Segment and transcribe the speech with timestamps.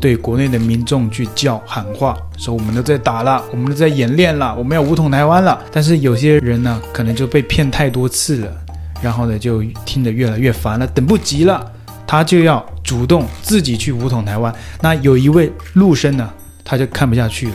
[0.00, 5.62] 对国内的民众去叫喊话，说我们都在打了，我们都在演练了，我们要武统台湾了。
[5.70, 8.52] 但是有些人呢，可能就被骗太多次了，
[9.02, 11.64] 然后呢，就听得越来越烦了，等不及了，
[12.06, 14.52] 他就要主动自己去武统台湾。
[14.80, 16.28] 那有一位陆生呢，
[16.64, 17.54] 他就看不下去了，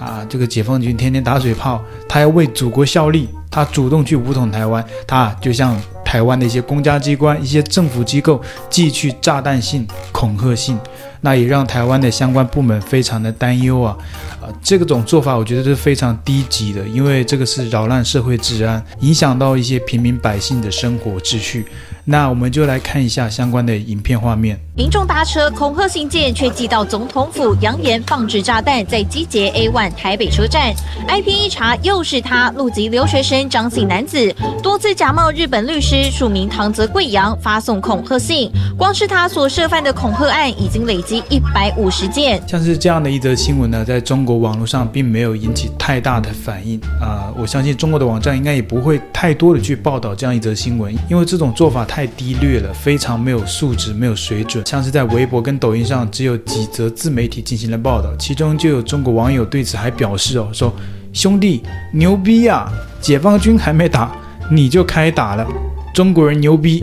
[0.00, 5.76] 啊，这个解放军天天打水炮，他要为祖国效力，他主动去武统台湾，他就像。
[6.04, 8.38] 台湾的一些公家机关、一些政府机构
[8.68, 10.78] 寄去炸弹信、恐吓信，
[11.22, 13.96] 那也让台湾的相关部门非常的担忧啊！
[14.42, 21.66] 啊，这个种做法我觉得是非常低级的，因为这个是扰乱社会治安，影响到一些平民百姓的生活秩序。
[22.04, 24.58] 那我们就来看一下相关的影片画面。
[24.74, 30.74] 民众搭车恐吓信件，却寄到总统府，扬言放置炸弹在集结 A1 台北车站。
[31.06, 38.50] IP 一查，又是他，陆籍留学生张姓男子，多次假冒日本律师，署名唐泽贵阳，发送恐吓信。
[38.76, 42.42] 光是他所涉犯的恐吓案，已经累积一百五十件。
[42.48, 47.34] 像是这样的一则新闻呢，在中国网络上并没有引起太大的反应啊、呃。
[47.38, 51.82] 我相信中国的网站应该也不会太多的去报道这样一则新闻，因为这种做法。
[51.92, 54.64] 太低劣了，非常没有素质，没有水准。
[54.64, 60.72] 像是在微博跟抖音上，只有几则自媒体进行了报道，其中就有中国网友对此还表示哦，说
[61.12, 61.62] 兄弟
[61.92, 62.66] 牛逼呀，
[62.98, 64.10] 解放军还没打
[64.48, 65.46] 你就开打了，
[65.92, 66.82] 中国人牛逼。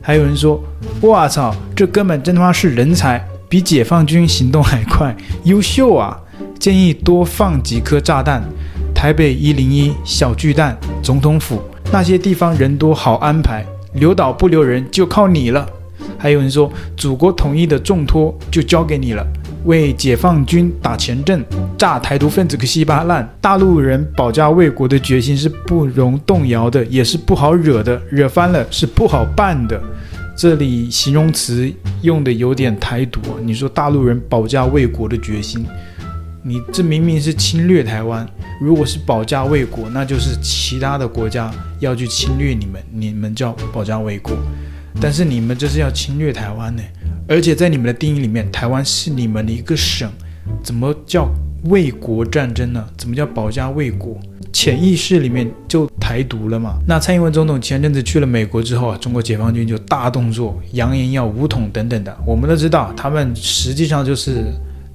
[0.00, 0.62] 还有人说，
[1.00, 6.20] 我操，这根本真他妈是人才，比解放军行动还快，优秀啊！
[6.64, 8.42] 建议多放几颗炸弹，
[8.94, 11.60] 台北一零一小巨蛋、总统府
[11.92, 13.62] 那些地方人多好安排。
[13.96, 15.68] 留岛不留人，就靠你了。
[16.16, 19.22] 还有人说，祖国统一的重托就交给你了，
[19.66, 21.44] 为解放军打前阵，
[21.76, 23.28] 炸台独分子个稀巴烂。
[23.42, 29.78] 大陆人保家卫国的决心是不容动摇的，也是不好惹的，惹翻了是不好办的。
[30.34, 35.62] 这里形容词用的有点台独，你说大陆人保家卫国的决心，
[36.46, 38.28] 你这明明是侵略台湾。
[38.60, 41.50] 如果是保家卫国，那就是其他的国家
[41.80, 44.36] 要去侵略你们，你们叫保家卫国。
[45.00, 46.82] 但是你们这是要侵略台湾呢，
[47.26, 50.08] 而且在你们的定义里面，台湾是你们的一个省，
[50.62, 51.28] 怎么叫
[51.64, 52.84] 卫国战争呢？
[52.96, 54.20] 怎么叫保家卫国？
[54.52, 56.78] 潜意识里面就台独了嘛。
[56.86, 62.16] 那蔡英文总统前阵子去了美国之后啊，中国解放军就大动作，扬言要武统等等的。
[62.24, 64.44] 我们都知道，他们实际上就是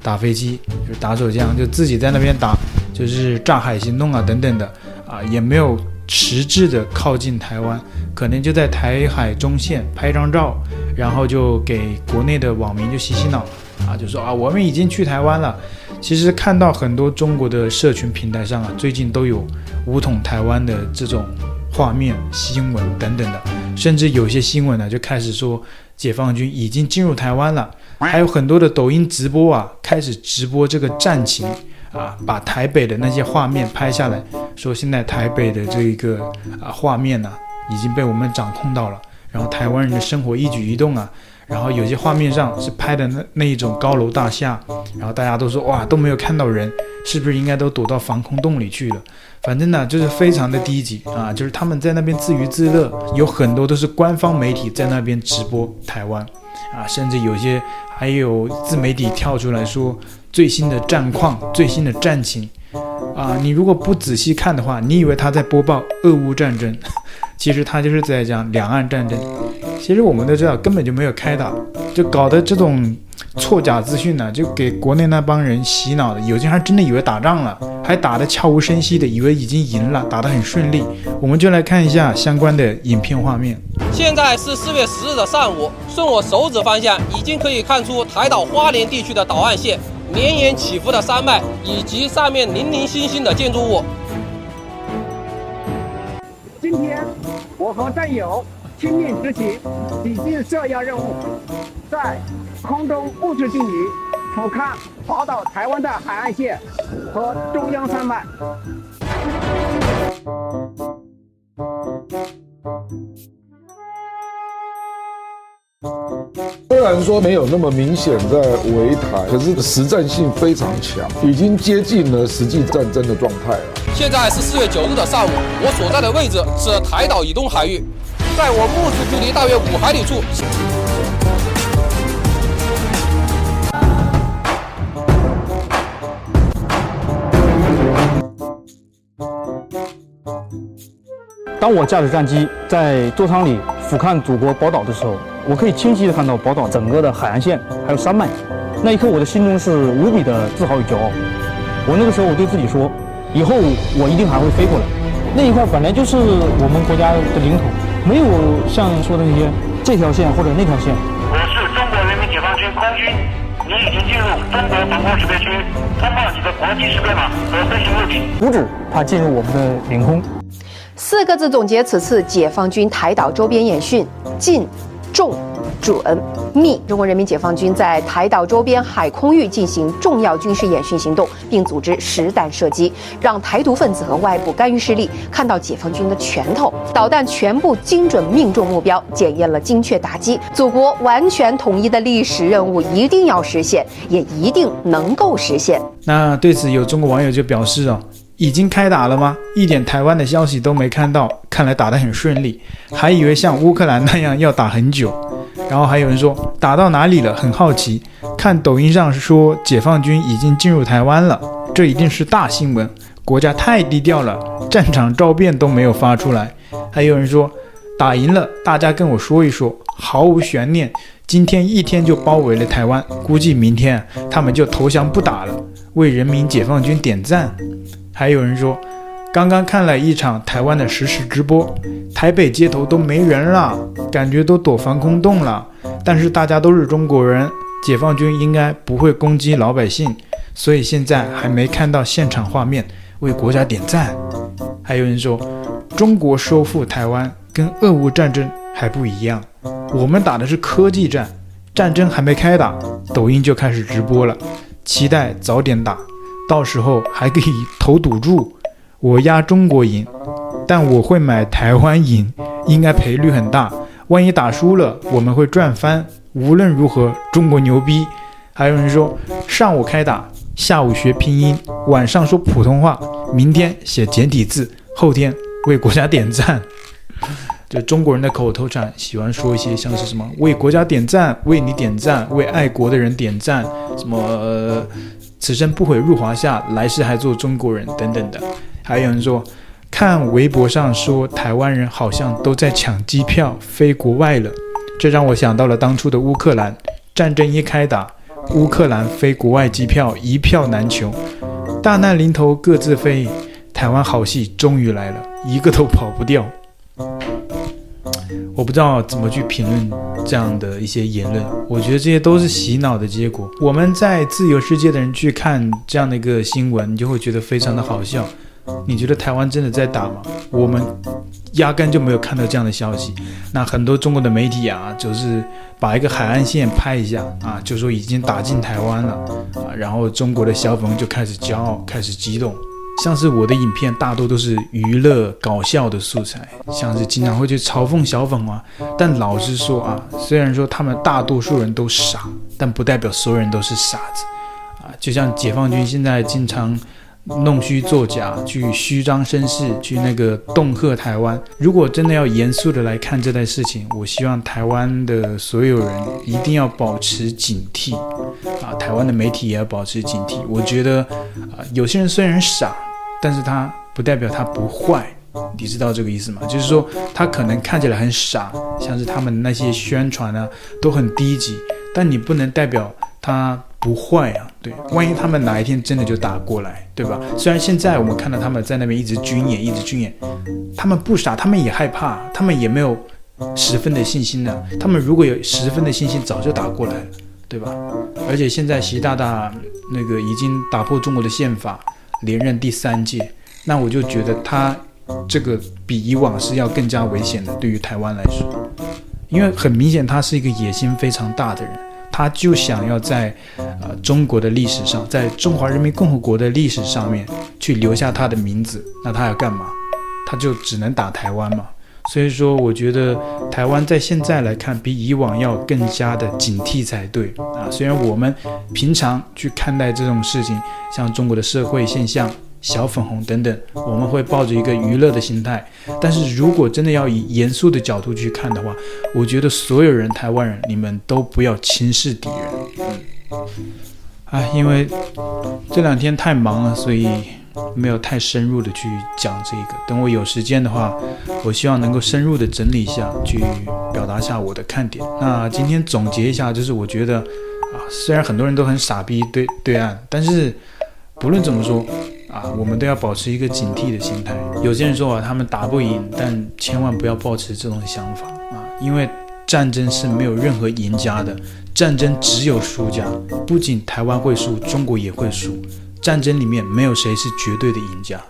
[0.02, 2.56] 打飞机，就是打手枪，就自己在那边打。
[2.92, 4.70] 就是炸海行动啊，等等的
[5.08, 5.80] 啊，也没有
[6.10, 7.80] 实质的靠近台湾，
[8.14, 10.62] 可能就在台海中线拍张照，
[10.98, 13.46] 然后就给国内的网民就洗洗脑
[13.88, 15.58] 啊，就说啊，我们已经去台湾了。
[16.02, 19.48] 其实看到很多中国的社群平台上啊，最近都有
[19.86, 21.26] 武统台湾的这种
[21.72, 23.42] 画面、新闻等等的，
[23.78, 25.64] 甚至有些新闻呢就开始说
[25.96, 31.48] 解放军已经进入台湾了，还有很多的抖音直播啊，开始直播这个战情。
[31.92, 34.24] 啊，把台北的那些画面拍下来，
[34.56, 36.24] 说现在台北的这一个
[36.62, 37.34] 啊画面呢、
[37.72, 39.02] 已经被我们掌控到了。
[39.32, 41.10] 然后台湾人的生活一举一动啊，
[41.48, 44.60] 然后有些画面上是拍的那那一种高楼大厦，
[45.00, 46.72] 然后大家都说哇都没有看到人，
[47.04, 49.02] 是不是应该都躲到防空洞里去了？
[49.42, 56.24] 反正呢就是非常的低级啊，就是他们在那边自娱自乐，有很多都是官方媒体在那边直播台湾
[56.74, 57.62] 啊，甚至有些
[57.98, 59.98] 还有自媒体跳出来说。
[60.32, 62.48] 最新的战况，最新的战情，
[63.16, 66.72] 啊，你如果不仔细看的话，你以为他在播报俄乌战争，
[67.36, 69.20] 其实他就是在讲两岸战争。
[69.82, 71.52] 其实我们都知道，根本就没有开打，
[71.96, 72.96] 就搞得这种
[73.38, 76.22] 错假资讯呢，就给国内那帮人洗脑的。
[76.22, 80.84] 有些还真的以为打仗了，还打得悄无声息的，以为已经赢了，打得很顺利。
[81.20, 83.60] 我们就来看一下相关的影片画面。
[84.00, 89.78] 现在是四月十日的上午，顺我手指方向，已经可以看出台岛花莲地区的岛岸线。
[90.14, 93.84] 绵延起伏的山脉，以及上面零零星星的建筑物。
[96.62, 97.06] 今天，
[97.58, 98.46] 我和战友
[98.80, 99.60] 亲命执行
[100.02, 101.14] 抵近射压任务，
[101.92, 102.18] 在
[102.62, 103.74] 空中物质定位
[104.34, 106.58] 俯瞰宝岛台湾的海岸线
[107.14, 108.24] 和中央山脉。
[116.80, 123.64] 虽然说没有那么明显在围台，可是实战性非常强，已经接近了实际战争的状态了。
[123.94, 125.30] 现在是四月九日的上午，
[125.62, 127.84] 我所在的位置是台岛以东海域，
[128.38, 130.24] 在我目视距离大约五海里处。
[141.60, 145.18] 当我驾驶战机在座舱里俯瞰祖国宝岛的时候，
[145.50, 148.28] 我可以清晰地看到宝岛整个的海岸线，还有山脉，
[148.84, 151.10] 那一刻我的心中是无比的自豪与骄傲。
[151.88, 152.86] 我那个时候我对自己说，
[153.34, 153.56] 以后
[153.98, 154.86] 我一定还会飞过来。
[155.36, 157.66] 那一块本来就是我们国家的领土，
[158.06, 159.50] 没有像说的那些
[159.84, 160.94] 这条线或者那条线。
[161.34, 163.10] 我是中国人民解放军空军，
[163.66, 165.50] 你已经进入中国防空识别区，
[165.98, 170.22] 通报你的国际识别码和飞行物品，阻止它进入我们的领空。
[170.96, 174.06] 四个字总结此次解放军台岛周边演训：
[174.38, 174.68] 近、
[175.14, 175.34] 重、
[175.82, 175.98] 准、
[176.54, 176.80] 密。
[176.88, 186.74] 中国人民解放军在台岛周边海空域进行重要军事演训行动，并组织实弹射击，让台独分子和外部干预势力看到解放军的拳头。
[186.94, 190.40] 导弹全部精准命中目标，检验了精确打击。
[190.54, 195.82] 祖国完全统一的历史任务一定要实现，也一定能够实现。
[196.06, 198.00] 那对此，有中国网友就表示哦。
[198.40, 199.36] 已经开打了吗？
[199.54, 202.58] 一点台湾的消息都没看到，看来打得很顺利，
[202.90, 205.14] 还以为像乌克兰那样要打很久。
[205.70, 207.36] 然后还有人说打到哪里了？
[207.36, 208.02] 很好奇。
[208.38, 211.40] 看抖音上说解放军已经进入台湾了，
[211.76, 212.90] 这一定是大新闻。
[213.26, 214.40] 国家太低调了，
[214.72, 216.50] 战场照片都没有发出来。
[216.90, 217.52] 还有人说
[218.00, 220.90] 打赢了，大家跟我说一说，毫无悬念，
[221.28, 224.02] 今天一天就包围了台湾，估计明天
[224.32, 225.54] 他们就投降不打了，
[225.96, 227.54] 为人民解放军点赞。
[228.20, 228.78] 还有人说，
[229.32, 231.74] 刚刚看了一场台湾的实时直播，
[232.14, 233.80] 台北街头都没人了，
[234.12, 235.66] 感觉都躲防空洞了。
[236.04, 237.50] 但是大家都是中国人，
[237.82, 240.14] 解放军应该不会攻击老百姓，
[240.54, 242.86] 所以现在还没看到现场画面，
[243.20, 244.14] 为国家点赞。
[244.84, 245.40] 还有人说，
[245.96, 249.42] 中国收复台湾跟俄乌战争还不一样，
[249.94, 251.26] 我们打的是科技战，
[251.74, 252.78] 战争还没开打，
[253.14, 254.38] 抖音就开始直播了，
[254.84, 255.98] 期待早点打。
[256.50, 258.52] 到时候还可以投赌注，
[259.00, 260.04] 我押中国赢，
[260.68, 262.34] 但我会买台湾赢，
[262.66, 263.72] 应该赔率很大。
[264.08, 266.04] 万一打输了，我们会赚翻。
[266.34, 268.04] 无论如何，中国牛逼。
[268.52, 269.16] 还有人说，
[269.48, 271.56] 上午开打，下午学拼音，
[271.86, 273.00] 晚上说普通话，
[273.32, 275.32] 明天写简体字，后天
[275.68, 276.60] 为国家点赞。
[277.70, 283.64] 就中国人的口头禅，喜欢说一些像是什么为国家点赞，为你点赞，为爱国的人点赞，
[283.96, 284.84] 什么。
[285.40, 288.40] 此生不悔入华夏，来世还做中国人等等的。
[288.84, 289.44] 还有人说，
[289.90, 294.52] 看微博上说台湾人好像都在抢机票飞国外了，
[295.00, 296.76] 这让我想到了当初的乌克兰
[297.16, 298.08] 战争一开打，
[298.54, 301.12] 乌克兰飞国外机票一票难求，
[301.82, 303.28] 大难临头各自飞，
[303.74, 306.46] 台湾好戏终于来了，一个都跑不掉。
[308.56, 309.90] 我不知道怎么去评论
[310.30, 313.50] 这样的一些言论，我觉得这些都是洗脑的结果。
[313.60, 318.24] 我们在自由世界的人去看这样的一个新闻，你就会觉得非常的好笑。
[318.86, 320.22] 你觉得台湾真的在打吗？
[320.52, 320.80] 我们
[321.54, 323.12] 压根就没有看到这样的消息。
[323.52, 325.44] 那很多中国的媒体啊，就是
[325.80, 329.14] 把一个海岸线拍一下啊，就说已经打进台湾了
[329.56, 332.54] 啊，然后中国的小粉就开始骄傲，开始激动。
[333.02, 338.62] 像是我的影片大多都是娱乐搞笑的素材，像是经常会去嘲讽小粉啊。
[338.98, 344.26] 但老实说啊，虽然说他们大多数人都傻，但不代表所有人都是傻子
[344.84, 344.92] 啊。
[345.00, 346.78] 就像解放军现在经常
[347.24, 351.42] 弄虚作假，去虚张声势，去那个恫吓台湾。
[351.58, 357.96] 如果真的要严肃的来看这件事情，我希望台湾的所有人一定要保持警惕
[358.62, 360.42] 啊，台湾的媒体也要保持警惕。
[360.50, 361.00] 我觉得
[361.56, 362.76] 啊，有些人虽然傻。
[363.22, 365.06] 但是他不代表他不坏，
[365.58, 366.42] 你知道这个意思吗？
[366.48, 370.48] 就是说他可能看起来很傻，像是他们那些宣传啊
[370.82, 371.58] 都很低级，
[371.94, 374.48] 但你不能代表他不坏啊。
[374.62, 377.20] 对，万一他们哪一天真的就打过来，对吧？
[377.38, 380.14] 虽然现在我们看到他们在那边一直军演，一直军演，
[380.76, 382.98] 他们不傻，他们也害怕，他们也没有
[383.56, 384.64] 十分的信心呢。
[384.80, 387.06] 他们如果有十分的信心，早就打过来了，
[387.48, 387.74] 对吧？
[388.30, 389.54] 而且现在习大大
[389.94, 391.80] 那个已经打破中国的宪法。
[392.22, 393.32] 连任第三届，
[393.66, 394.76] 那我就觉得他
[395.28, 398.70] 这个比以往是要更加危险的，对于台湾来说，
[399.30, 401.80] 因为很明显他是一个野心非常大的人，
[402.12, 407.26] 他就想要在呃中国的历史上，在中华人民共和国的历史上面
[407.60, 409.68] 去留下他的名字，那他要干嘛？
[410.28, 411.66] 他就只能打台湾嘛。
[412.12, 413.16] 所以说，我觉得
[413.52, 417.70] 台湾在现在来看，比以往要更加的警惕才对啊。
[417.70, 418.34] 虽然我们
[418.74, 420.60] 平常去看待这种事情，
[420.92, 422.28] 像中国的社会现象、
[422.62, 425.64] 小粉红等等，我们会抱着一个娱乐的心态。
[426.02, 428.76] 但是如果真的要以严肃的角度去看的话，
[429.14, 432.90] 我觉得所有人，台湾人，你们都不要轻视敌人。
[433.30, 433.40] 嗯，
[434.26, 434.88] 啊，因为
[435.72, 437.08] 这两天太忙了，所以。
[437.76, 438.88] 没有太深入的去
[439.18, 440.96] 讲这个，等我有时间的话，
[441.44, 443.40] 我希望能够深入的整理一下，去
[443.94, 445.06] 表达一下我的看点。
[445.20, 450.56] 那今天总结一下，就是我觉得，啊，虽然很多人都很傻逼对对岸，但是
[451.16, 451.86] 不论怎么说
[452.32, 454.36] 啊，我们都要保持一个警惕的心态。
[454.64, 459.10] 有些人说啊，他们打不赢，但千万不要抱持这种想法啊，因为
[459.46, 461.36] 战争是没有任何赢家的，
[461.74, 463.06] 战争只有输家。
[463.48, 465.58] 不仅台湾会输，中国也会输。
[466.02, 468.24] 战争里面没有谁是绝对的赢家。